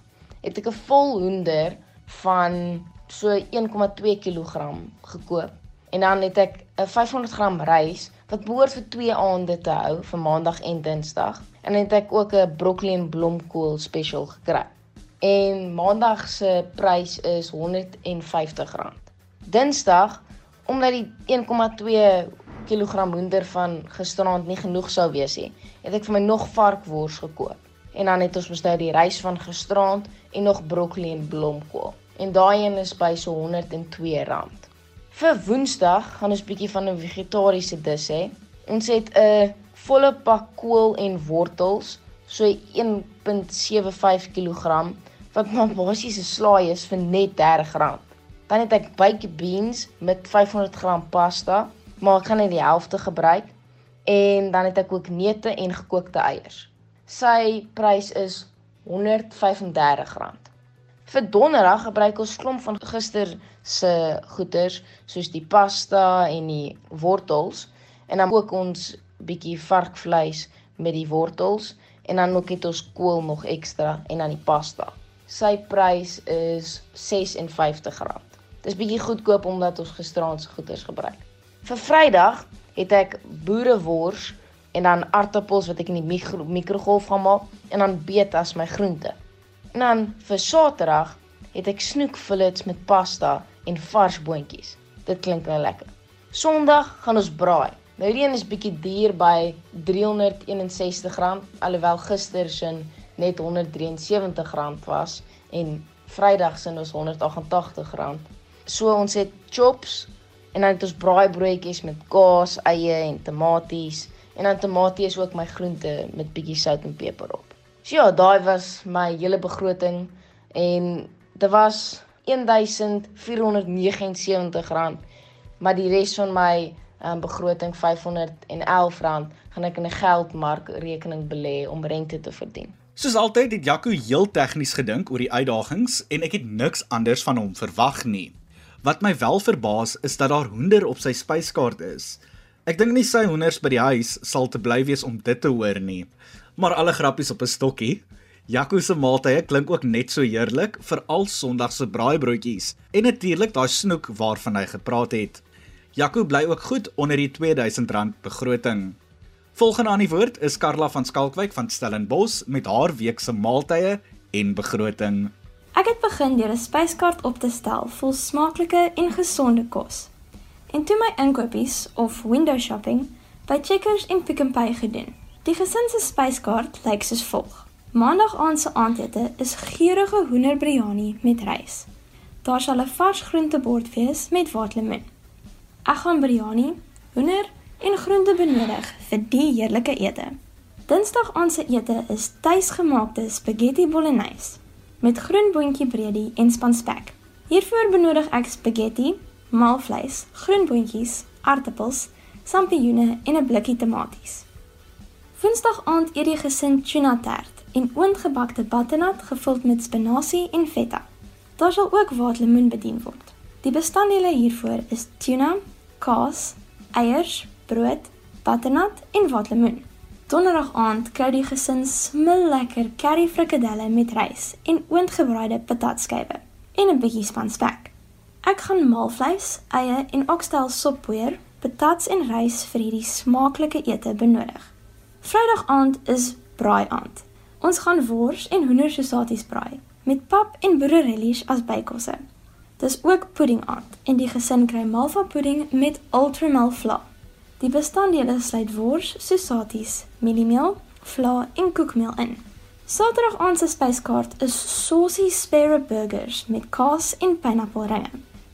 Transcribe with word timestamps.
het 0.45 0.61
ek 0.61 0.69
'n 0.69 0.81
vol 0.89 1.15
hoender 1.23 1.77
van 2.21 2.85
so 3.09 3.33
1,2 3.33 4.19
kg 4.21 4.67
gekoop. 5.13 5.53
En 5.97 6.05
dan 6.05 6.21
het 6.21 6.39
ek 6.39 6.67
'n 6.77 6.87
500 6.87 7.33
gram 7.33 7.57
rys 7.63 8.11
wat 8.29 8.45
behoort 8.45 8.77
vir 8.77 8.89
2 8.89 9.15
aande 9.15 9.59
te 9.59 9.71
hou 9.71 10.03
vir 10.03 10.21
maandag 10.21 10.61
en 10.61 10.83
dinsdag. 10.83 11.41
En 11.63 11.73
dan 11.73 11.83
het 11.83 11.93
ek 11.93 12.13
ook 12.13 12.33
'n 12.35 12.57
broccoli 12.57 12.93
en 12.93 13.09
blomkool 13.09 13.79
special 13.79 14.27
gekry. 14.27 14.67
En 15.21 15.75
maandag 15.75 16.29
se 16.29 16.65
prys 16.75 17.21
is 17.21 17.53
R150. 17.53 18.93
Dinsdag 19.39 20.23
omdat 20.67 20.91
die 20.91 21.13
1,2 21.27 22.29
kilogram 22.69 23.13
hoender 23.13 23.45
van 23.45 23.83
gisteraand 23.97 24.47
nie 24.47 24.57
genoeg 24.57 24.91
sou 24.91 25.11
wees 25.13 25.37
nie, 25.37 25.51
het 25.83 25.95
ek 25.95 26.05
vir 26.09 26.17
my 26.19 26.23
nog 26.25 26.47
varkwors 26.55 27.19
gekoop. 27.23 27.59
En 27.95 28.11
dan 28.11 28.25
het 28.25 28.37
ons 28.37 28.49
mos 28.51 28.63
nou 28.65 28.77
die 28.79 28.93
rys 28.93 29.21
van 29.23 29.39
gisteraand 29.39 30.09
en 30.33 30.43
nog 30.43 30.67
broccoli 30.67 31.13
en 31.13 31.29
blomkool. 31.29 31.95
En 32.19 32.33
daai 32.33 32.67
een 32.67 32.79
is 32.79 32.95
by 32.97 33.15
so 33.19 33.35
R102. 33.35 34.25
Vir 35.15 35.37
Woensdag 35.47 36.09
gaan 36.19 36.35
ons 36.35 36.45
bietjie 36.45 36.71
van 36.71 36.89
'n 36.89 36.99
vegetariese 36.99 37.81
dis 37.81 38.09
hê. 38.11 38.31
Ons 38.67 38.87
het 38.87 39.11
'n 39.15 39.55
volle 39.87 40.13
pak 40.15 40.49
kool 40.57 40.97
en 40.97 41.19
wortels, 41.27 41.99
so 42.27 42.45
1.75 42.73 44.33
kg 44.33 44.93
wat 45.35 45.53
maar 45.53 45.69
basies 45.69 46.19
'n 46.19 46.31
slaai 46.37 46.71
is 46.71 46.87
vir 46.87 46.99
net 46.99 47.39
R30. 47.39 47.99
Dan 48.47 48.61
het 48.61 48.73
ek 48.73 48.97
baked 48.97 49.37
beans 49.37 49.89
met 49.99 50.29
500 50.29 50.77
g 50.77 51.11
pasta 51.11 51.71
maar 51.99 52.21
ek 52.21 52.31
gaan 52.31 52.43
net 52.43 52.51
die 52.51 52.63
helfte 52.63 52.99
gebruik 52.99 53.51
en 54.05 54.51
dan 54.51 54.65
het 54.71 54.79
ek 54.79 54.93
ook 54.93 55.09
neute 55.09 55.55
en 55.55 55.75
gekookte 55.75 56.19
eiers. 56.19 56.65
Sy 57.07 57.67
prys 57.75 58.11
is 58.17 58.45
R135. 58.89 60.41
Vir 61.15 61.29
donderdag 61.31 61.87
gebruik 61.89 62.19
ons 62.19 62.37
klomp 62.41 62.61
van 62.65 62.81
gister 62.81 63.35
se 63.63 63.93
goeders 64.37 64.81
soos 65.07 65.31
die 65.33 65.45
pasta 65.45 66.27
en 66.29 66.49
die 66.49 66.77
wortels 66.89 67.69
en 68.09 68.21
dan 68.21 68.33
ook 68.33 68.53
ons 68.53 68.93
bietjie 69.25 69.57
varkvleis 69.61 70.49
met 70.77 70.97
die 70.97 71.09
wortels 71.09 71.75
en 72.09 72.21
dan 72.21 72.37
ook 72.37 72.53
het 72.53 72.65
ons 72.69 72.83
kool 72.97 73.23
nog 73.25 73.45
ekstra 73.49 74.03
en 74.13 74.21
dan 74.25 74.35
die 74.35 74.45
pasta. 74.45 74.91
Sy 75.27 75.57
prys 75.71 76.19
is 76.29 76.81
R56. 76.93 78.03
Dis 78.65 78.77
bietjie 78.77 79.01
goedkoop 79.01 79.49
omdat 79.49 79.81
ons 79.81 79.97
gisteraand 79.97 80.43
se 80.43 80.53
goeders 80.57 80.85
gebruik. 80.85 81.24
Vir 81.65 81.79
Vrydag 81.81 82.41
het 82.77 82.91
ek 82.93 83.15
boerewors 83.49 84.35
en 84.77 84.85
dan 84.85 85.05
aartappels 85.17 85.71
wat 85.71 85.79
ek 85.81 85.89
in 85.89 85.97
die 85.97 86.05
mikro, 86.05 86.45
mikrogolf 86.45 87.07
gaan 87.09 87.23
maak 87.25 87.47
en 87.73 87.81
dan 87.81 87.95
beet 88.05 88.35
as 88.37 88.53
my 88.59 88.67
groente. 88.69 89.15
En 89.73 89.81
dan 89.81 90.03
vir 90.29 90.43
Saterdag 90.45 91.15
het 91.55 91.71
ek 91.73 91.81
snoekfillets 91.81 92.67
met 92.69 92.83
pasta 92.91 93.39
en 93.65 93.81
vars 93.81 94.19
boontjies. 94.27 94.75
Dit 95.09 95.23
klink 95.25 95.49
nou 95.49 95.57
lekker. 95.63 95.89
Sondag 96.37 96.91
gaan 97.07 97.17
ons 97.23 97.31
braai. 97.33 97.73
Nou 97.97 98.13
die 98.13 98.27
een 98.27 98.37
is 98.37 98.45
bietjie 98.45 98.75
duur 98.85 99.15
by 99.17 99.55
R361 99.87 101.47
alhoewel 101.65 102.01
gister 102.05 102.51
se 102.51 102.75
net 103.17 103.41
R173 103.41 104.85
was 104.85 105.23
en 105.49 105.79
Vrydag 106.13 106.59
se 106.61 106.77
ons 106.77 106.93
R188. 106.93 108.21
So 108.69 108.93
ons 108.93 109.17
het 109.17 109.33
chops 109.49 110.03
En 110.55 110.61
dan 110.63 110.71
het 110.71 110.83
ons 110.87 110.95
braaibroodjies 111.03 111.83
met 111.83 111.99
kaas, 112.09 112.59
eie 112.63 112.93
en 112.93 113.23
tomaties. 113.27 114.09
En 114.39 114.47
dan 114.47 114.59
tomatie 114.59 115.07
is 115.07 115.19
ook 115.19 115.35
my 115.35 115.47
groente 115.47 116.07
met 116.15 116.33
bietjie 116.33 116.55
sout 116.59 116.83
en 116.87 116.97
peper 116.97 117.33
op. 117.35 117.55
So 117.83 117.97
ja, 117.99 118.11
daai 118.15 118.41
was 118.47 118.83
my 118.87 119.17
hele 119.19 119.39
begroting 119.39 120.09
en 120.55 121.09
dit 121.33 121.51
was 121.51 122.03
R1479, 122.31 122.33
maar 125.59 125.75
die 125.77 125.89
res 125.89 126.15
van 126.15 126.33
my 126.33 126.75
um, 127.05 127.21
begroting 127.21 127.75
R511 127.75 127.81
gaan 129.55 129.65
ek 129.69 129.77
in 129.77 129.87
'n 129.87 129.91
geldmark 129.91 130.69
rekening 130.69 131.29
belê 131.29 131.69
om 131.69 131.87
rente 131.87 132.21
te 132.21 132.33
verdien. 132.33 132.75
Soos 132.95 133.15
altyd 133.15 133.53
het 133.53 133.65
Jaco 133.65 133.91
heel 133.91 134.31
tegnies 134.31 134.73
gedink 134.73 135.11
oor 135.11 135.19
die 135.19 135.33
uitdagings 135.33 136.07
en 136.09 136.23
ek 136.23 136.33
het 136.33 136.45
niks 136.47 136.89
anders 136.89 137.23
van 137.23 137.37
hom 137.37 137.55
verwag 137.55 138.05
nie. 138.05 138.33
Wat 138.85 139.01
my 139.01 139.15
wel 139.17 139.41
verbaas 139.41 139.97
is 140.05 140.17
dat 140.21 140.29
daar 140.29 140.51
hoender 140.53 140.85
op 140.85 140.99
sy 141.01 141.15
spyskaart 141.17 141.81
is. 141.81 142.19
Ek 142.69 142.77
dink 142.77 142.93
nie 142.93 143.05
sy 143.09 143.23
hoenders 143.25 143.57
by 143.65 143.71
die 143.73 143.81
huis 143.81 144.19
sal 144.21 144.45
te 144.53 144.59
bly 144.61 144.83
wees 144.85 145.05
om 145.09 145.15
dit 145.25 145.39
te 145.41 145.49
hoor 145.49 145.79
nie. 145.81 146.03
Maar 146.61 146.75
alle 146.77 146.93
grappies 146.93 147.33
op 147.33 147.41
'n 147.43 147.49
stokkie. 147.49 148.03
Jaco 148.47 148.81
se 148.81 148.95
maaltye 148.95 149.41
klink 149.43 149.71
ook 149.71 149.85
net 149.85 150.11
so 150.11 150.21
heerlik, 150.21 150.77
veral 150.81 151.25
Sondag 151.27 151.73
se 151.73 151.87
braaibroodjies 151.87 152.75
en 152.93 153.03
natuurlik 153.03 153.55
daai 153.55 153.69
snoek 153.69 154.07
waarvan 154.19 154.57
hy 154.57 154.67
gepraat 154.67 155.13
het. 155.13 155.43
Jaco 155.93 156.25
bly 156.25 156.45
ook 156.45 156.61
goed 156.61 156.93
onder 156.97 157.17
die 157.17 157.31
R2000 157.31 158.21
begroting. 158.23 158.95
Volgende 159.55 159.91
aan 159.91 159.99
die 159.99 160.09
woord 160.09 160.39
is 160.43 160.59
Karla 160.59 160.89
van 160.89 161.05
Skalkwyk 161.05 161.53
van 161.53 161.71
Stellenbosch 161.71 162.43
met 162.47 162.67
haar 162.67 162.97
week 162.97 163.21
se 163.21 163.33
maaltye 163.33 164.01
en 164.31 164.55
begroting. 164.55 165.31
Ek 165.75 165.89
het 165.91 166.01
begin 166.01 166.37
deur 166.39 166.53
'n 166.55 166.57
spyskaart 166.57 167.25
op 167.27 167.39
te 167.39 167.51
stel 167.51 167.89
vol 167.89 168.13
smaaklike 168.13 168.93
en 168.95 169.13
gesonde 169.13 169.65
kos. 169.69 170.09
En 170.71 170.85
toe 170.85 170.97
my 170.99 171.25
inkopies 171.25 171.89
of 171.95 172.23
window 172.23 172.59
shopping 172.59 173.11
by 173.47 173.59
Checkers 173.63 174.07
en 174.07 174.23
Pick 174.23 174.43
n 174.43 174.51
Pay 174.51 174.75
gedoen. 174.75 175.15
Die 175.43 175.55
gesin 175.55 175.89
se 175.89 176.01
spyskaart 176.01 176.79
lyk 176.85 177.03
soos 177.03 177.25
volg. 177.25 177.67
Maandag 177.91 178.37
aand 178.37 178.61
se 178.61 178.75
aandete 178.75 179.33
is 179.37 179.55
geurende 179.55 180.27
hoenderbiryani 180.29 181.19
met 181.21 181.41
rys. 181.41 181.85
Daar 182.43 182.61
sal 182.61 182.81
'n 182.81 182.87
vars 182.87 183.21
groentebord 183.21 183.95
wees 183.95 184.29
met 184.29 184.51
waterlemoen. 184.51 185.05
Ek 185.83 185.97
gaan 185.97 186.21
biryani, 186.21 186.73
hoender 187.13 187.51
en 187.79 187.97
groente 187.97 188.35
benodig 188.35 188.95
vir 189.09 189.25
die 189.29 189.53
heerlike 189.53 189.95
ete. 189.95 190.27
Dinsdag 190.87 191.31
aand 191.33 191.53
se 191.53 191.67
ete 191.67 192.05
is 192.09 192.33
tuisgemaakte 192.41 193.31
spaghetti 193.31 193.87
bolognese 193.87 194.63
met 195.05 195.19
groen 195.19 195.51
boontjie 195.53 195.87
breedie 195.87 196.31
en 196.35 196.51
spanspek. 196.51 197.13
Hiervoor 197.49 197.91
benodig 197.93 198.29
ek 198.33 198.47
spaghetti, 198.49 199.11
maalvleis, 199.53 200.23
groen 200.33 200.65
boontjies, 200.65 201.25
aartappels, 201.45 202.09
sampioene 202.45 203.19
en 203.25 203.37
'n 203.37 203.47
blikkie 203.47 203.77
tomaties. 203.77 204.45
Woensdag 205.41 205.83
aand 205.85 206.17
eet 206.17 206.25
die 206.25 206.37
gesin 206.37 206.83
tuna 206.83 207.19
tart 207.23 207.57
en 207.73 207.91
oondgebakte 207.95 208.63
butternut 208.63 209.23
gevul 209.23 209.59
met 209.63 209.83
spinasie 209.83 210.49
en 210.51 210.67
feta. 210.67 211.07
Daar 211.57 211.73
sal 211.73 211.93
ook 211.93 212.11
waterlemoen 212.11 212.69
bedien 212.69 213.01
word. 213.03 213.33
Die 213.61 213.73
bestanddele 213.73 214.35
hiervoor 214.35 214.81
is 214.89 215.07
tuna, 215.17 215.55
kaas, 215.99 216.55
eiers, 216.91 217.47
brood, 217.67 218.09
butternut 218.43 218.97
en 219.11 219.29
waterlemoen. 219.29 219.85
Donderdag 220.35 220.73
aand 220.75 221.13
kry 221.15 221.29
die 221.31 221.45
gesin 221.47 221.85
smil 221.87 222.49
lekker 222.51 222.89
curry 222.99 223.29
frikadelle 223.31 223.85
met 223.93 224.17
rys 224.17 224.47
en 224.71 224.81
oondgebraaide 224.91 225.61
patatskywe 225.69 226.41
en 226.83 226.91
'n 226.91 226.99
bietjie 227.05 227.23
span 227.29 227.51
spek. 227.51 227.93
Ek 228.53 228.65
gaan 228.67 228.89
maalvleis, 228.89 229.61
eie 229.69 230.01
en 230.11 230.27
okstel 230.35 230.69
soppoeier, 230.69 231.39
patats 231.61 232.09
en 232.09 232.27
rys 232.33 232.65
vir 232.73 232.81
hierdie 232.81 233.05
smaaklike 233.11 233.85
ete 233.87 234.15
benodig. 234.15 234.65
Vrydag 235.21 235.65
aand 235.67 236.01
is 236.17 236.35
braai 236.57 236.87
aand. 236.89 237.25
Ons 237.61 237.79
gaan 237.79 238.07
wors 238.07 238.49
en 238.49 238.67
hoendersosaties 238.67 239.45
braai 239.45 239.81
met 240.03 240.29
pap 240.29 240.57
en 240.61 240.79
boererellies 240.79 241.47
as 241.47 241.65
bykosse. 241.65 242.19
Dis 242.79 243.05
ook 243.05 243.33
pudding 243.33 243.63
aand 243.67 243.99
en 244.03 244.17
die 244.17 244.29
gesin 244.29 244.67
kry 244.67 244.85
malva 244.85 245.23
pudding 245.23 245.71
met 245.71 246.01
ultramel 246.11 246.71
vla. 246.71 247.01
Die 247.65 247.73
bestanddele 247.73 248.35
sluit 248.45 248.75
wors, 248.77 249.15
sosaties, 249.25 250.03
mieliemeel, 250.21 250.75
vla 251.15 251.47
en 251.57 251.71
koekmeel 251.73 252.11
in. 252.21 252.35
Saterdag 252.85 253.39
aand 253.41 253.59
se 253.63 253.69
spyskaart 253.73 254.35
is 254.45 254.57
saucy 254.85 255.31
spare 255.33 255.79
burgers 255.89 256.43
met 256.53 256.67
kaas 256.77 257.15
en 257.25 257.39
pineappelringe. 257.41 258.11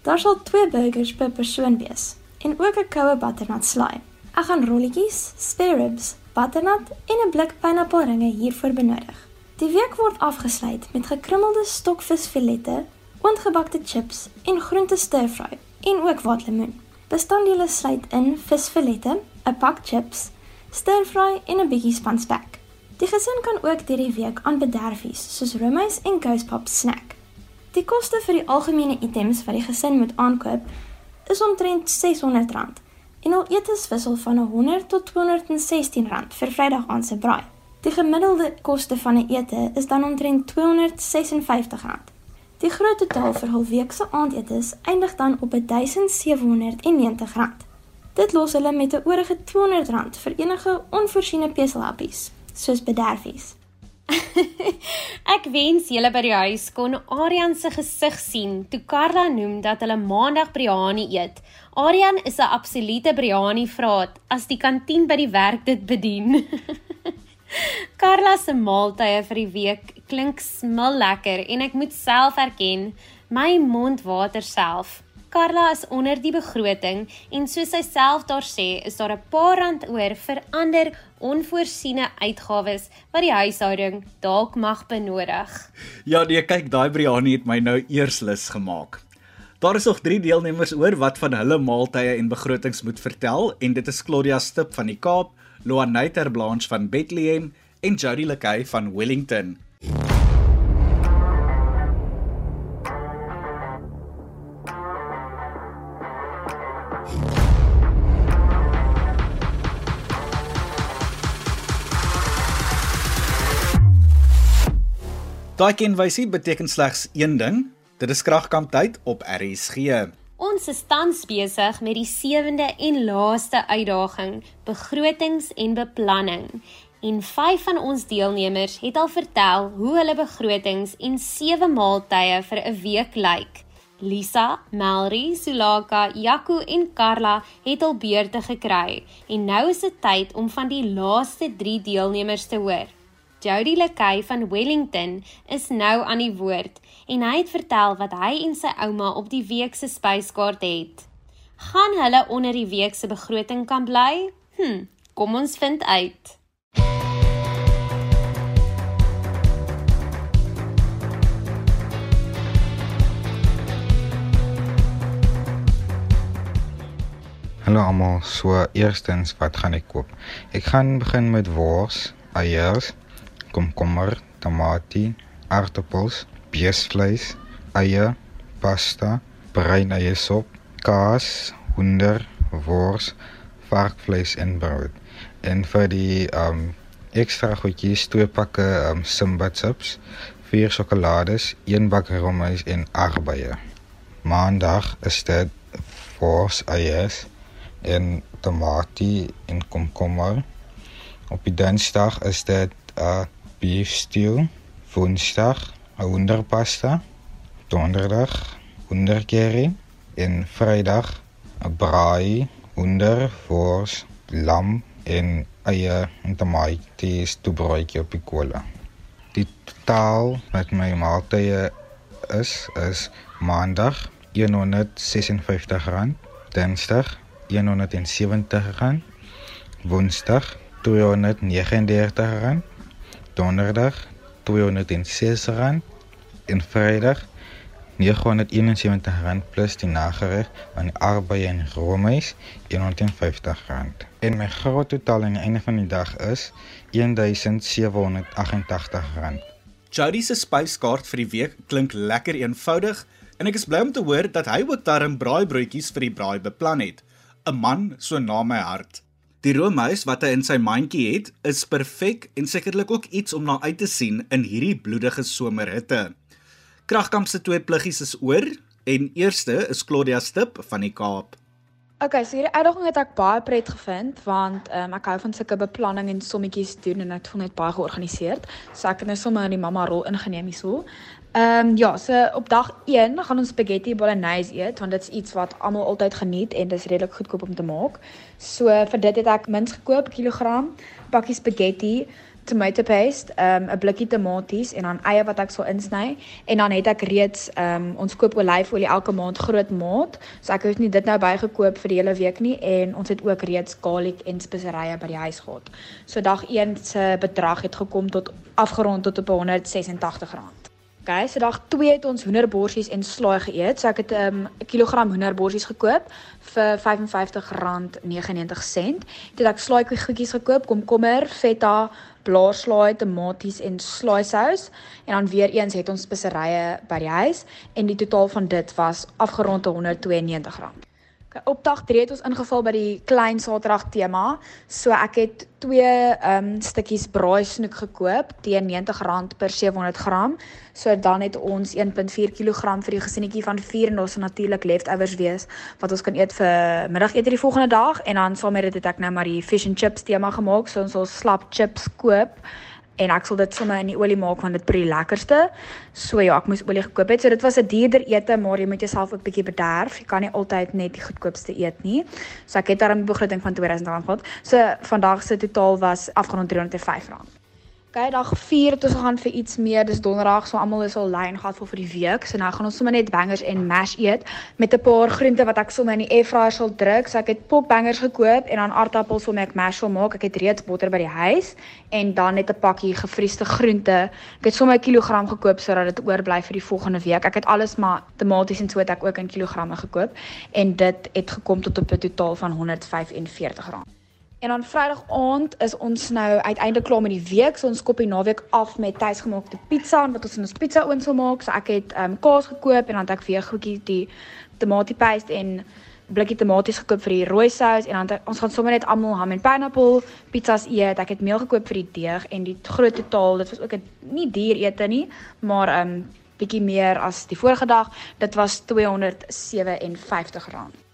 Daar 0.07 0.21
sal 0.23 0.37
2 0.47 0.69
burgers 0.71 1.11
per 1.19 1.33
persoon 1.35 1.79
wees 1.81 2.05
en 2.39 2.55
ook 2.55 2.79
'n 2.79 2.89
koue 2.95 3.17
butternut 3.17 3.65
slaai. 3.65 3.99
Ek 4.39 4.45
gaan 4.45 4.63
rolletjies, 4.69 5.33
spare 5.37 5.77
ribs, 5.77 6.15
butternut 6.35 6.87
en 7.11 7.19
'n 7.27 7.31
blik 7.31 7.55
pineappelringe 7.61 8.31
hiervoor 8.31 8.73
benodig. 8.73 9.19
Die 9.57 9.73
week 9.73 9.95
word 9.97 10.19
afgesluit 10.19 10.87
met 10.93 11.07
gekrummelde 11.07 11.65
stokvisfilette, 11.65 12.85
oondgebakte 13.21 13.81
chips 13.85 14.29
en 14.43 14.61
groente 14.61 14.97
stir-fry 14.97 15.59
en 15.81 16.03
ook 16.03 16.21
waterlemoen. 16.21 16.90
Bestanddele 17.11 17.69
sluit 17.69 18.05
in 18.15 18.39
visfilette, 18.39 19.19
'n 19.45 19.57
pak 19.59 19.79
chips, 19.85 20.31
stir-fry 20.71 21.41
en 21.47 21.61
'n 21.61 21.69
bietjie 21.69 21.93
spanspek. 21.93 22.61
Die 22.97 23.09
gesin 23.09 23.41
kan 23.43 23.59
ook 23.71 23.87
deur 23.87 23.97
die 23.97 24.13
week 24.13 24.39
aan 24.43 24.59
bederfies 24.59 25.37
soos 25.37 25.55
roomys 25.55 26.01
en 26.03 26.23
gousepap 26.23 26.69
snack. 26.69 27.17
Die 27.73 27.85
koste 27.85 28.21
vir 28.27 28.35
die 28.35 28.49
algemene 28.49 28.97
items 29.01 29.45
wat 29.45 29.55
die 29.55 29.65
gesin 29.65 29.99
moet 29.99 30.13
aankoop 30.17 30.61
is 31.31 31.43
omtrent 31.43 31.91
R600 31.91 32.79
en 33.21 33.33
al 33.33 33.47
etes 33.49 33.89
wissel 33.89 34.17
van 34.17 34.39
100 34.39 34.89
tot 34.89 35.07
216 35.07 36.09
rand 36.09 36.35
vir 36.35 36.53
Vrydag 36.53 36.87
aand 36.87 37.07
se 37.07 37.17
braai. 37.17 37.45
Die 37.81 37.93
gemiddelde 37.93 38.55
koste 38.63 38.97
van 38.97 39.19
'n 39.19 39.27
ete 39.29 39.71
is 39.75 39.87
dan 39.87 40.05
omtrent 40.05 40.47
256 40.47 41.83
rand. 41.83 42.10
Die 42.61 42.69
groot 42.69 42.99
totaal 43.01 43.33
vir 43.33 43.49
hul 43.55 43.63
week 43.71 43.93
se 43.97 44.05
aandetes 44.13 44.75
eindig 44.83 45.15
dan 45.17 45.39
op 45.41 45.55
1790 45.57 47.33
rand. 47.35 47.63
Dit 48.19 48.35
los 48.37 48.53
hulle 48.53 48.73
met 48.73 48.93
'n 48.93 49.03
oorige 49.05 49.37
200 49.45 49.89
rand 49.89 50.17
vir 50.17 50.35
enige 50.37 50.83
onvoorsiene 50.91 51.49
peselhappies, 51.49 52.31
soos 52.53 52.83
bederfies. 52.83 53.55
Ek 55.37 55.45
wens 55.55 55.89
julle 55.89 56.11
by 56.11 56.23
die 56.23 56.35
huis 56.35 56.73
kon 56.73 56.99
Arian 57.09 57.55
se 57.55 57.71
gesig 57.71 58.19
sien 58.19 58.67
toe 58.69 58.81
Karla 58.87 59.29
noem 59.29 59.61
dat 59.61 59.81
hulle 59.81 59.97
maandag 59.97 60.53
biryani 60.53 61.07
eet. 61.17 61.41
Arian 61.75 62.19
is 62.25 62.39
'n 62.39 62.53
absolute 62.59 63.15
biryani 63.15 63.67
vraat 63.67 64.21
as 64.29 64.47
die 64.47 64.59
kantien 64.59 65.07
by 65.07 65.17
die 65.17 65.33
werk 65.33 65.65
dit 65.65 65.87
bedien. 65.87 66.47
Karla 68.01 68.37
se 68.39 68.55
maaltye 68.55 69.23
vir 69.29 69.41
die 69.43 69.51
week 69.55 69.95
klink 70.11 70.41
smil 70.41 70.99
lekker 71.01 71.45
en 71.49 71.63
ek 71.67 71.75
moet 71.79 71.95
self 71.95 72.39
erken, 72.39 72.91
my 73.29 73.59
mond 73.59 74.05
water 74.07 74.45
self. 74.45 75.01
Karla 75.31 75.69
is 75.71 75.85
onder 75.95 76.19
die 76.19 76.33
begroting 76.35 77.05
en 77.31 77.45
soos 77.47 77.71
sy 77.71 77.85
self 77.87 78.25
daar 78.27 78.47
sê, 78.47 78.83
is 78.87 78.97
daar 78.99 79.13
'n 79.15 79.23
paar 79.31 79.59
rand 79.59 79.87
oor 79.89 80.15
vir 80.15 80.43
ander 80.51 80.91
onvoorsiene 81.21 82.09
uitgawes 82.19 82.89
wat 83.13 83.23
die 83.23 83.33
huishouding 83.33 84.05
dalk 84.21 84.57
mag 84.57 84.87
benodig. 84.89 85.51
Ja, 86.05 86.25
nee, 86.25 86.43
kyk, 86.43 86.71
daai 86.71 86.91
biryani 86.91 87.33
het 87.33 87.47
my 87.47 87.61
nou 87.61 87.85
eers 87.89 88.21
lus 88.21 88.49
gemaak. 88.49 89.01
Daar 89.61 89.77
is 89.77 89.85
nog 89.85 90.01
3 90.01 90.21
deelnemers 90.21 90.73
oor 90.73 90.97
wat 90.97 91.19
van 91.19 91.35
hulle 91.35 91.59
maaltye 91.59 92.17
en 92.17 92.29
begrotings 92.29 92.83
moet 92.83 93.01
vertel 93.01 93.55
en 93.61 93.73
dit 93.73 93.89
is 93.89 94.03
Claudia 94.03 94.39
Stip 94.39 94.75
van 94.75 94.87
die 94.87 94.97
Kaap, 94.97 95.31
Loanaiter 95.63 96.31
Blanche 96.31 96.69
van 96.69 96.89
Bethlehem 96.89 97.53
en 97.81 97.95
Jody 97.95 98.25
Lekay 98.25 98.67
van 98.67 98.95
Wellington. 98.95 99.59
Daai 115.57 115.75
kenwysie 115.75 116.29
beteken 116.29 116.69
slegs 116.69 117.09
een 117.13 117.37
ding. 117.37 117.67
Dit 118.01 118.11
is 118.11 118.23
kragkamp 118.23 118.71
tyd 118.71 118.97
op 119.05 119.23
RSG. 119.29 120.09
Ons 120.41 120.71
is 120.73 120.79
tans 120.89 121.19
besig 121.29 121.79
met 121.85 121.99
die 121.99 122.07
sewende 122.09 122.71
en 122.81 122.95
laaste 123.05 123.61
uitdaging, 123.69 124.39
begrotings 124.65 125.51
en 125.53 125.75
beplanning. 125.77 126.47
En 127.05 127.19
5 127.21 127.67
van 127.67 127.81
ons 127.81 128.07
deelnemers 128.09 128.79
het 128.81 128.97
al 128.97 129.11
vertel 129.13 129.69
hoe 129.77 129.99
hulle 129.99 130.15
begrotings 130.17 130.95
en 130.97 131.19
sewe 131.21 131.69
maaltye 131.69 132.39
vir 132.49 132.61
'n 132.63 132.81
week 132.85 133.19
lyk. 133.21 133.65
Lisa, 134.01 134.61
Melri, 134.73 135.37
Sulaka, 135.37 136.09
Jaco 136.15 136.59
en 136.59 136.89
Karla 136.95 137.43
het 137.65 137.83
al 137.83 137.95
beurte 137.95 138.41
gekry 138.41 139.05
en 139.29 139.45
nou 139.45 139.69
is 139.69 139.81
dit 139.81 140.01
tyd 140.01 140.33
om 140.33 140.49
van 140.49 140.69
die 140.69 140.85
laaste 140.85 141.53
3 141.57 141.81
deelnemers 141.83 142.47
te 142.47 142.57
hoor. 142.57 142.89
Jody 143.41 143.75
Lekay 143.77 144.23
van 144.23 144.49
Wellington 144.49 145.23
is 145.49 145.69
nou 145.69 146.03
aan 146.05 146.19
die 146.19 146.33
woord 146.33 146.81
en 147.11 147.23
hy 147.27 147.41
het 147.41 147.49
vertel 147.51 147.97
wat 147.99 148.13
hy 148.15 148.37
en 148.47 148.53
sy 148.55 148.71
ouma 148.87 149.09
op 149.19 149.27
die 149.33 149.43
week 149.49 149.75
se 149.75 149.89
spyskaart 149.91 150.63
het. 150.63 151.03
Gaan 151.71 151.97
hulle 151.99 152.21
onder 152.31 152.55
die 152.55 152.69
week 152.71 152.95
se 152.95 153.11
begroting 153.11 153.65
kan 153.67 153.89
bly? 153.89 154.31
Hm, 154.61 154.85
kom 155.19 155.35
ons 155.35 155.57
vind 155.59 155.83
uit. 155.83 156.37
Hallo 167.67 167.83
almal, 167.83 168.23
so 168.23 168.67
eerstens 168.73 169.35
wat 169.43 169.59
gaan 169.59 169.75
ek 169.75 169.91
koop? 169.91 170.11
Ek 170.55 170.71
gaan 170.71 171.01
begin 171.03 171.35
met 171.35 171.51
wors, 171.59 172.13
eiers, 172.39 172.95
komkommer, 173.51 174.15
tamatie, 174.39 175.11
aardappels, 175.51 176.25
beesvleis, 176.51 177.35
eie, 177.79 178.11
pasta, 178.61 179.19
bruin 179.55 179.93
eie 179.97 180.15
sop, 180.15 180.47
kaas, 180.85 181.53
hoender, 181.77 182.27
wors, 182.67 183.15
varkvleis 183.71 184.35
en 184.37 184.59
brood. 184.59 184.95
En 185.47 185.65
vir 185.73 185.89
die 185.93 186.27
um 186.37 186.71
ekstra 187.17 187.57
goedjies 187.59 188.07
twee 188.11 188.29
pakke 188.31 188.67
um 188.91 189.03
Simba 189.05 189.51
chips, 189.55 189.97
vier 190.51 190.71
sjokolades, 190.75 191.55
een 191.71 191.89
bak 191.91 192.11
roomys 192.11 192.65
en 192.67 192.87
aardbeie. 192.93 193.57
Maandag 194.23 194.97
is 195.07 195.23
dit 195.25 195.51
wors, 196.19 196.63
eiers 196.67 197.25
en 197.83 198.23
tamatie 198.41 199.31
en 199.47 199.63
komkommer. 199.69 200.43
Op 201.31 201.45
die 201.47 201.55
Dinsdag 201.55 202.19
is 202.27 202.43
dit 202.45 202.75
uh, 202.99 203.25
beef 203.63 203.95
stew, 203.95 204.47
Woensdag 204.93 205.71
hoenderpasta, 206.05 207.03
Donderdag 207.69 208.59
hoender 208.89 209.25
curry 209.25 209.77
en 210.15 210.47
Vrydag 210.47 211.23
'n 211.65 211.77
braai, 211.77 212.49
hoender, 212.75 213.31
vors, 213.47 214.07
lam 214.27 214.83
en 215.05 215.47
eie 215.63 216.09
en 216.23 216.37
tamaties 216.37 217.37
toe 217.41 217.53
broodjie 217.53 218.01
op 218.01 218.11
die 218.11 218.23
kolle. 218.25 218.63
Die 219.33 219.47
totaal 219.65 220.41
met 220.53 220.71
my 220.73 220.93
maaltye 220.95 221.71
is 222.39 222.69
is 222.89 223.11
Maandag 223.39 224.11
R156, 224.33 225.87
Dinsdag 226.55 227.19
R170, 227.49 229.01
Woensdag 229.83 230.57
R239, 230.83 232.63
Donderdag 233.35 234.10
R206 234.51 235.47
en 236.51 236.63
Vrydag 236.63 237.23
R971 238.01 239.45
plus 239.53 239.77
die 239.77 239.89
nagereg 239.89 240.49
aan 240.75 240.89
die 240.89 241.01
arbei 241.05 241.45
en 241.45 241.61
roomys 241.75 242.33
R150. 242.73 243.61
En 244.25 244.37
my 244.41 244.49
groot 244.49 244.89
totaal 244.89 245.29
aan 245.29 245.37
die 245.37 245.45
einde 245.45 245.61
van 245.61 245.77
die 245.77 245.87
dag 245.87 246.17
is 246.17 246.49
R1788. 246.97 249.37
Jody 249.91 250.23
se 250.23 250.35
spyskaart 250.39 251.07
vir 251.11 251.25
die 251.25 251.31
week 251.35 251.59
klink 251.69 251.93
lekker 251.93 252.39
eenvoudig 252.41 253.05
en 253.37 253.51
ek 253.51 253.61
is 253.61 253.69
bly 253.69 253.81
om 253.85 253.93
te 253.93 254.05
hoor 254.07 254.31
dat 254.33 254.49
hy 254.49 254.63
ook 254.65 254.85
darm 254.87 255.19
braaibroodjies 255.21 255.93
vir 255.93 256.09
die 256.09 256.17
braai 256.17 256.41
beplan 256.41 256.81
het. 256.81 257.05
'n 257.45 257.57
Man 257.57 257.95
so 257.99 258.19
na 258.19 258.43
my 258.43 258.61
hart. 258.65 259.03
Die 259.41 259.55
roomys 259.57 260.03
wat 260.05 260.21
hy 260.27 260.35
in 260.37 260.43
sy 260.45 260.59
mandjie 260.61 261.07
het, 261.15 261.31
is 261.49 261.63
perfek 261.65 262.27
en 262.37 262.49
sekerlik 262.51 262.91
ook 262.93 263.07
iets 263.09 263.33
om 263.33 263.47
na 263.49 263.57
uit 263.63 263.79
te 263.81 263.87
sien 263.89 264.21
in 264.29 264.43
hierdie 264.45 264.75
bloedige 264.77 265.25
somerhitte. 265.25 266.11
Kragkamp 266.91 267.31
se 267.31 267.41
twee 267.41 267.63
pluggies 267.65 268.03
is 268.05 268.13
oor 268.21 268.45
en 268.85 269.09
eerste 269.17 269.57
is 269.73 269.81
Claudia 269.89 270.21
Stip 270.21 270.61
van 270.69 270.85
die 270.85 270.93
Kaap. 270.93 271.39
Okay, 272.03 272.25
so 272.25 272.39
hierdie 272.39 272.55
uitdaging 272.55 272.87
het 272.89 272.97
ek 272.97 273.11
baie 273.13 273.43
pret 273.45 273.67
gevind 273.69 274.23
want 274.25 274.71
um, 274.73 274.95
ek 274.97 275.09
hou 275.11 275.19
van 275.21 275.35
sulke 275.37 275.59
beplanning 275.61 276.07
en 276.09 276.23
sommetjies 276.25 276.71
doen 276.81 277.05
en 277.05 277.11
ek 277.13 277.27
voel 277.29 277.43
net 277.43 277.53
baie 277.59 277.75
georganiseerd. 277.77 278.47
So 278.73 278.89
ek 278.89 279.03
het 279.05 279.11
nou 279.11 279.17
sommer 279.21 279.45
in 279.45 279.53
die 279.53 279.61
mamma 279.61 279.83
rol 279.91 280.07
ingeneem 280.09 280.49
hierso. 280.49 280.79
Ehm 281.37 281.75
um, 281.75 281.75
ja, 281.77 281.91
so 282.01 282.23
op 282.41 282.49
dag 282.49 282.71
1 282.89 283.21
gaan 283.29 283.43
ons 283.45 283.53
spaghetti 283.53 283.93
bolognese 283.95 284.57
eet 284.57 284.81
want 284.81 284.97
dit 284.97 285.05
is 285.05 285.13
iets 285.21 285.37
wat 285.37 285.53
almal 285.59 285.85
altyd 285.93 286.17
geniet 286.23 286.57
en 286.57 286.73
dit 286.73 286.81
is 286.81 286.89
redelik 286.89 287.21
goedkoop 287.21 287.45
om 287.51 287.55
te 287.55 287.69
maak. 287.69 288.01
So 288.39 288.73
vir 288.95 289.05
dit 289.05 289.21
het 289.21 289.29
ek 289.29 289.53
mins 289.53 289.77
gekoop, 289.77 290.09
kilogram, 290.17 290.73
pakkie 291.13 291.37
spaghetti, 291.37 292.09
tomato 292.45 292.83
paste, 292.83 293.33
ehm 293.35 293.63
um, 293.63 293.71
'n 293.71 293.79
blikkie 293.79 294.07
tomaties 294.07 294.73
en 294.73 294.83
dan 294.83 295.03
eie 295.03 295.25
wat 295.25 295.39
ek 295.39 295.51
sal 295.51 295.65
insny 295.65 296.17
en 296.45 296.57
dan 296.57 296.71
het 296.71 296.87
ek 296.87 297.03
reeds 297.03 297.51
um, 297.59 297.95
ons 297.97 298.17
koop 298.17 298.37
olyfolie 298.37 298.87
elke 298.87 299.13
maand 299.13 299.39
groot 299.39 299.71
maat. 299.71 300.19
So 300.41 300.53
ek 300.53 300.63
het 300.63 300.79
nie 300.79 300.89
dit 300.89 301.05
nou 301.05 301.19
bygekoop 301.19 301.79
vir 301.79 301.89
die 301.89 301.97
hele 301.97 302.15
week 302.15 302.41
nie 302.41 302.59
en 302.59 302.97
ons 302.97 303.09
het 303.09 303.25
ook 303.25 303.43
reeds 303.43 303.77
garlic 303.81 304.21
en 304.21 304.41
speserye 304.41 304.99
by 304.99 305.07
die 305.07 305.17
huis 305.17 305.41
gehad. 305.41 305.71
So 306.07 306.21
dag 306.21 306.45
1 306.49 306.77
se 306.77 307.17
bedrag 307.21 307.63
het 307.63 307.77
gekom 307.77 308.11
tot 308.11 308.33
afgerond 308.55 309.03
tot 309.03 309.19
op 309.19 309.29
R186. 309.29 310.61
Okay, 311.01 311.27
so 311.27 311.41
dag 311.41 311.61
2 311.69 311.93
het 311.93 312.05
ons 312.05 312.23
hoenderborsies 312.23 312.89
en 312.93 313.03
slaai 313.03 313.41
geëet. 313.41 313.81
So 313.81 313.89
ek 313.89 313.97
het 313.97 314.11
'n 314.13 314.15
um, 314.15 314.49
kilogram 314.67 315.09
hoenderborsies 315.09 315.65
gekoop 315.65 316.03
vir 316.53 316.79
R55.99. 316.79 318.97
Dit 319.35 319.47
ek 319.47 319.59
slaai 319.59 319.85
goedjies 319.85 320.31
gekoop, 320.31 320.67
komkommer, 320.67 321.27
feta, 321.27 321.91
blaarslaai, 322.23 322.97
tomaties 322.97 323.61
en 323.61 323.79
slaai 323.79 324.25
sous 324.25 324.69
en 325.07 325.15
dan 325.15 325.33
weer 325.33 325.51
eens 325.51 325.75
het 325.75 325.89
ons 325.89 326.07
speserye 326.09 326.79
by 326.89 326.99
die 326.99 327.09
huis 327.09 327.45
en 327.75 327.87
die 327.87 327.99
totaal 328.05 328.29
van 328.29 328.47
dit 328.47 328.75
was 328.75 329.07
afgerond 329.17 329.63
te 329.63 329.73
R192. 329.73 330.90
Op 331.45 331.65
dag 331.65 331.85
3 331.85 332.01
het 332.01 332.11
ons 332.11 332.23
ingeval 332.27 332.63
by 332.67 332.71
die 332.75 333.03
klein 333.07 333.39
Saterdag 333.39 333.85
tema. 333.95 334.39
So 334.67 334.91
ek 334.91 335.15
het 335.15 335.45
twee 335.63 335.87
ehm 335.87 336.49
um, 336.57 336.63
stukkies 336.65 337.05
braai 337.15 337.45
snoek 337.47 337.77
gekoop 337.85 338.33
teen 338.43 338.67
R90 338.67 339.37
per 339.39 339.55
700g. 339.55 340.17
So 340.75 340.97
dan 340.99 341.23
het 341.23 341.37
ons 341.39 341.77
1.4 341.77 342.35
kg 342.35 342.75
vir 342.83 342.97
die 342.97 343.03
gesinnetjie 343.05 343.45
van 343.47 343.63
4 343.63 343.93
en 343.93 344.03
ons 344.03 344.17
sal 344.19 344.27
natuurlik 344.27 344.67
leftovers 344.67 345.15
wees 345.23 345.47
wat 345.79 345.95
ons 345.95 346.03
kan 346.03 346.19
eet 346.19 346.35
vir 346.35 346.91
middagete 346.91 347.31
die 347.31 347.43
volgende 347.45 347.71
dag 347.71 348.03
en 348.03 348.19
dan 348.19 348.37
saam 348.37 348.59
met 348.59 348.67
dit 348.67 348.81
het 348.83 348.91
ek 348.91 348.99
nou 348.99 349.13
maar 349.15 349.31
die 349.31 349.43
fish 349.43 349.69
and 349.71 349.79
chips 349.79 350.03
tema 350.03 350.35
gemaak. 350.35 350.67
So 350.67 350.83
ons 350.83 350.99
sal 350.99 351.07
slap 351.07 351.47
chips 351.55 351.87
koop 351.97 352.43
en 353.01 353.15
ek 353.15 353.27
sal 353.29 353.39
dit 353.41 353.57
sommer 353.57 353.81
in 353.83 353.93
die 353.93 353.99
olie 353.99 354.19
maak 354.21 354.45
want 354.45 354.59
dit 354.59 354.67
brie 354.69 354.85
lekkerste. 354.89 355.49
So 355.97 356.21
ja, 356.21 356.37
ek 356.37 356.51
moes 356.53 356.65
olie 356.69 356.85
gekoop 356.85 357.13
het. 357.15 357.25
So 357.25 357.33
dit 357.33 357.43
was 357.43 357.59
'n 357.59 357.67
duurder 357.67 358.05
ete, 358.07 358.37
maar 358.37 358.59
jy 358.59 358.67
moet 358.67 358.81
jouself 358.81 359.13
ook 359.13 359.25
bietjie 359.25 359.45
bederf. 359.45 359.99
Jy 359.99 360.07
kan 360.07 360.21
nie 360.21 360.31
altyd 360.33 360.75
net 360.75 360.93
die 360.93 361.03
goedkoopste 361.03 361.53
eet 361.57 361.83
nie. 361.83 362.05
So 362.47 362.59
ek 362.59 362.69
het 362.69 362.79
daar 362.79 362.95
'n 362.95 363.05
begroting 363.05 363.43
van 363.43 363.55
R2000 363.55 364.05
gehad. 364.05 364.27
So 364.43 364.57
vandag 364.83 365.23
se 365.23 365.37
totaal 365.37 365.79
was 365.79 366.11
afgerond 366.15 366.53
R305. 366.53 367.40
Okay, 367.91 368.11
dag 368.11 368.31
4 368.39 368.71
het 368.71 368.85
ons 368.85 368.93
gegaan 368.95 369.17
vir 369.19 369.33
iets 369.33 369.57
meer. 369.57 369.85
Dis 369.85 370.01
donderdag, 370.01 370.47
so 370.47 370.57
almal 370.57 370.85
is 370.87 370.95
al 370.97 371.09
lyn 371.11 371.39
gehad 371.39 371.57
vir 371.59 371.81
die 371.81 371.89
week. 371.91 372.23
So 372.25 372.39
nou 372.39 372.51
gaan 372.55 372.69
ons 372.69 372.77
sommer 372.79 372.95
net 372.95 373.11
bangers 373.11 373.43
en 373.43 373.65
mash 373.67 373.97
eet 373.99 374.23
met 374.63 374.75
'n 374.75 374.81
paar 374.81 375.11
groente 375.11 375.45
wat 375.45 375.59
ek 375.59 375.71
sommer 375.75 375.99
in 375.99 376.07
die 376.07 376.17
airfryer 376.19 376.53
sal 376.53 376.71
druk. 376.75 377.09
So 377.09 377.19
ek 377.19 377.27
het 377.27 377.47
pop 377.49 377.69
bangers 377.69 377.99
gekoop 377.99 378.47
en 378.47 378.57
dan 378.57 378.71
aardappels 378.71 379.27
my 379.27 379.43
ek 379.43 379.55
mash 379.55 379.81
wil 379.81 379.91
maak. 379.91 380.15
Ek 380.15 380.23
het 380.23 380.37
reeds 380.37 380.65
botter 380.65 380.91
by 380.91 380.99
die 380.99 381.15
huis 381.25 381.55
en 381.91 382.15
dan 382.15 382.35
net 382.35 382.51
'n 382.51 382.61
pakkie 382.61 382.95
gevriesde 382.95 383.45
groente. 383.45 384.11
Ek 384.39 384.45
het 384.45 384.55
sommer 384.55 384.77
'n 384.77 384.81
kilogram 384.81 385.27
gekoop 385.27 385.59
sodat 385.59 385.97
dit 385.97 386.07
oorbly 386.07 386.43
vir 386.43 386.53
die 386.53 386.65
volgende 386.65 387.01
week. 387.01 387.25
Ek 387.25 387.35
het 387.35 387.47
alles 387.47 387.77
maar 387.77 388.03
tomaties 388.17 388.61
en 388.61 388.69
so 388.69 388.79
het 388.79 388.91
ek 388.91 389.05
ook 389.05 389.19
in 389.19 389.27
kilogramme 389.27 389.77
gekoop 389.77 390.11
en 390.53 390.77
dit 390.77 391.09
het 391.13 391.31
gekom 391.31 391.61
tot 391.61 391.79
op 391.79 391.91
'n 391.91 391.99
totaal 391.99 392.37
van 392.37 392.53
R145. 392.53 394.00
En 394.41 394.49
dan 394.49 394.65
Vrydag 394.65 395.05
aand 395.09 395.55
is 395.59 395.77
ons 395.77 396.11
nou 396.11 396.41
uiteindelik 396.41 396.85
klaar 396.85 397.01
met 397.01 397.11
die 397.11 397.37
week. 397.37 397.57
So 397.57 397.69
ons 397.69 397.83
kop 397.83 397.99
die 398.01 398.09
naweek 398.09 398.41
af 398.57 398.79
met 398.81 398.99
tuisgemaakte 398.99 399.59
pizza 399.69 400.07
wat 400.11 400.25
ons 400.25 400.37
in 400.37 400.47
ons 400.47 400.57
pizza 400.57 400.85
oond 400.89 401.05
sal 401.05 401.15
maak. 401.15 401.45
So 401.45 401.53
ek 401.53 401.69
het 401.69 401.93
ehm 401.93 402.11
um, 402.11 402.19
kaas 402.25 402.49
gekoop 402.49 402.89
en 402.89 402.97
dan 402.97 403.05
het 403.05 403.19
ek 403.19 403.27
weer 403.29 403.45
goedjie 403.45 403.81
die 403.85 404.09
tomatie 404.57 404.97
paste 404.97 405.37
en 405.37 405.61
blikkie 406.09 406.41
tomaties 406.41 406.81
gekoop 406.81 407.05
vir 407.05 407.15
die 407.19 407.29
rooi 407.29 407.51
sous 407.53 407.85
en 407.85 407.95
dan 408.01 408.09
ons 408.25 408.41
gaan 408.41 408.57
sommer 408.57 408.73
net 408.73 408.89
almal 408.89 409.21
ham 409.21 409.37
en 409.37 409.45
pineapple 409.45 410.01
pizzas 410.33 410.65
eet. 410.73 410.99
Ek 410.99 411.13
het 411.13 411.21
meel 411.21 411.45
gekoop 411.45 411.69
vir 411.69 411.83
die 411.83 411.89
deeg 412.01 412.25
en 412.33 412.49
die 412.49 412.57
groot 412.63 412.97
totaal, 412.97 413.45
dit 413.45 413.53
was 413.53 413.61
ook 413.61 413.75
'n 413.77 413.83
nie 414.01 414.31
duur 414.31 414.57
ete 414.57 414.89
nie, 414.89 415.09
maar 415.41 415.69
ehm 415.69 415.89
um, 415.89 416.09
bietjie 416.41 416.63
meer 416.63 416.99
as 416.99 417.27
die 417.27 417.39
vorige 417.39 417.67
dag. 417.67 417.93
Dit 418.19 418.35
was 418.35 418.63
R257. 418.63 420.90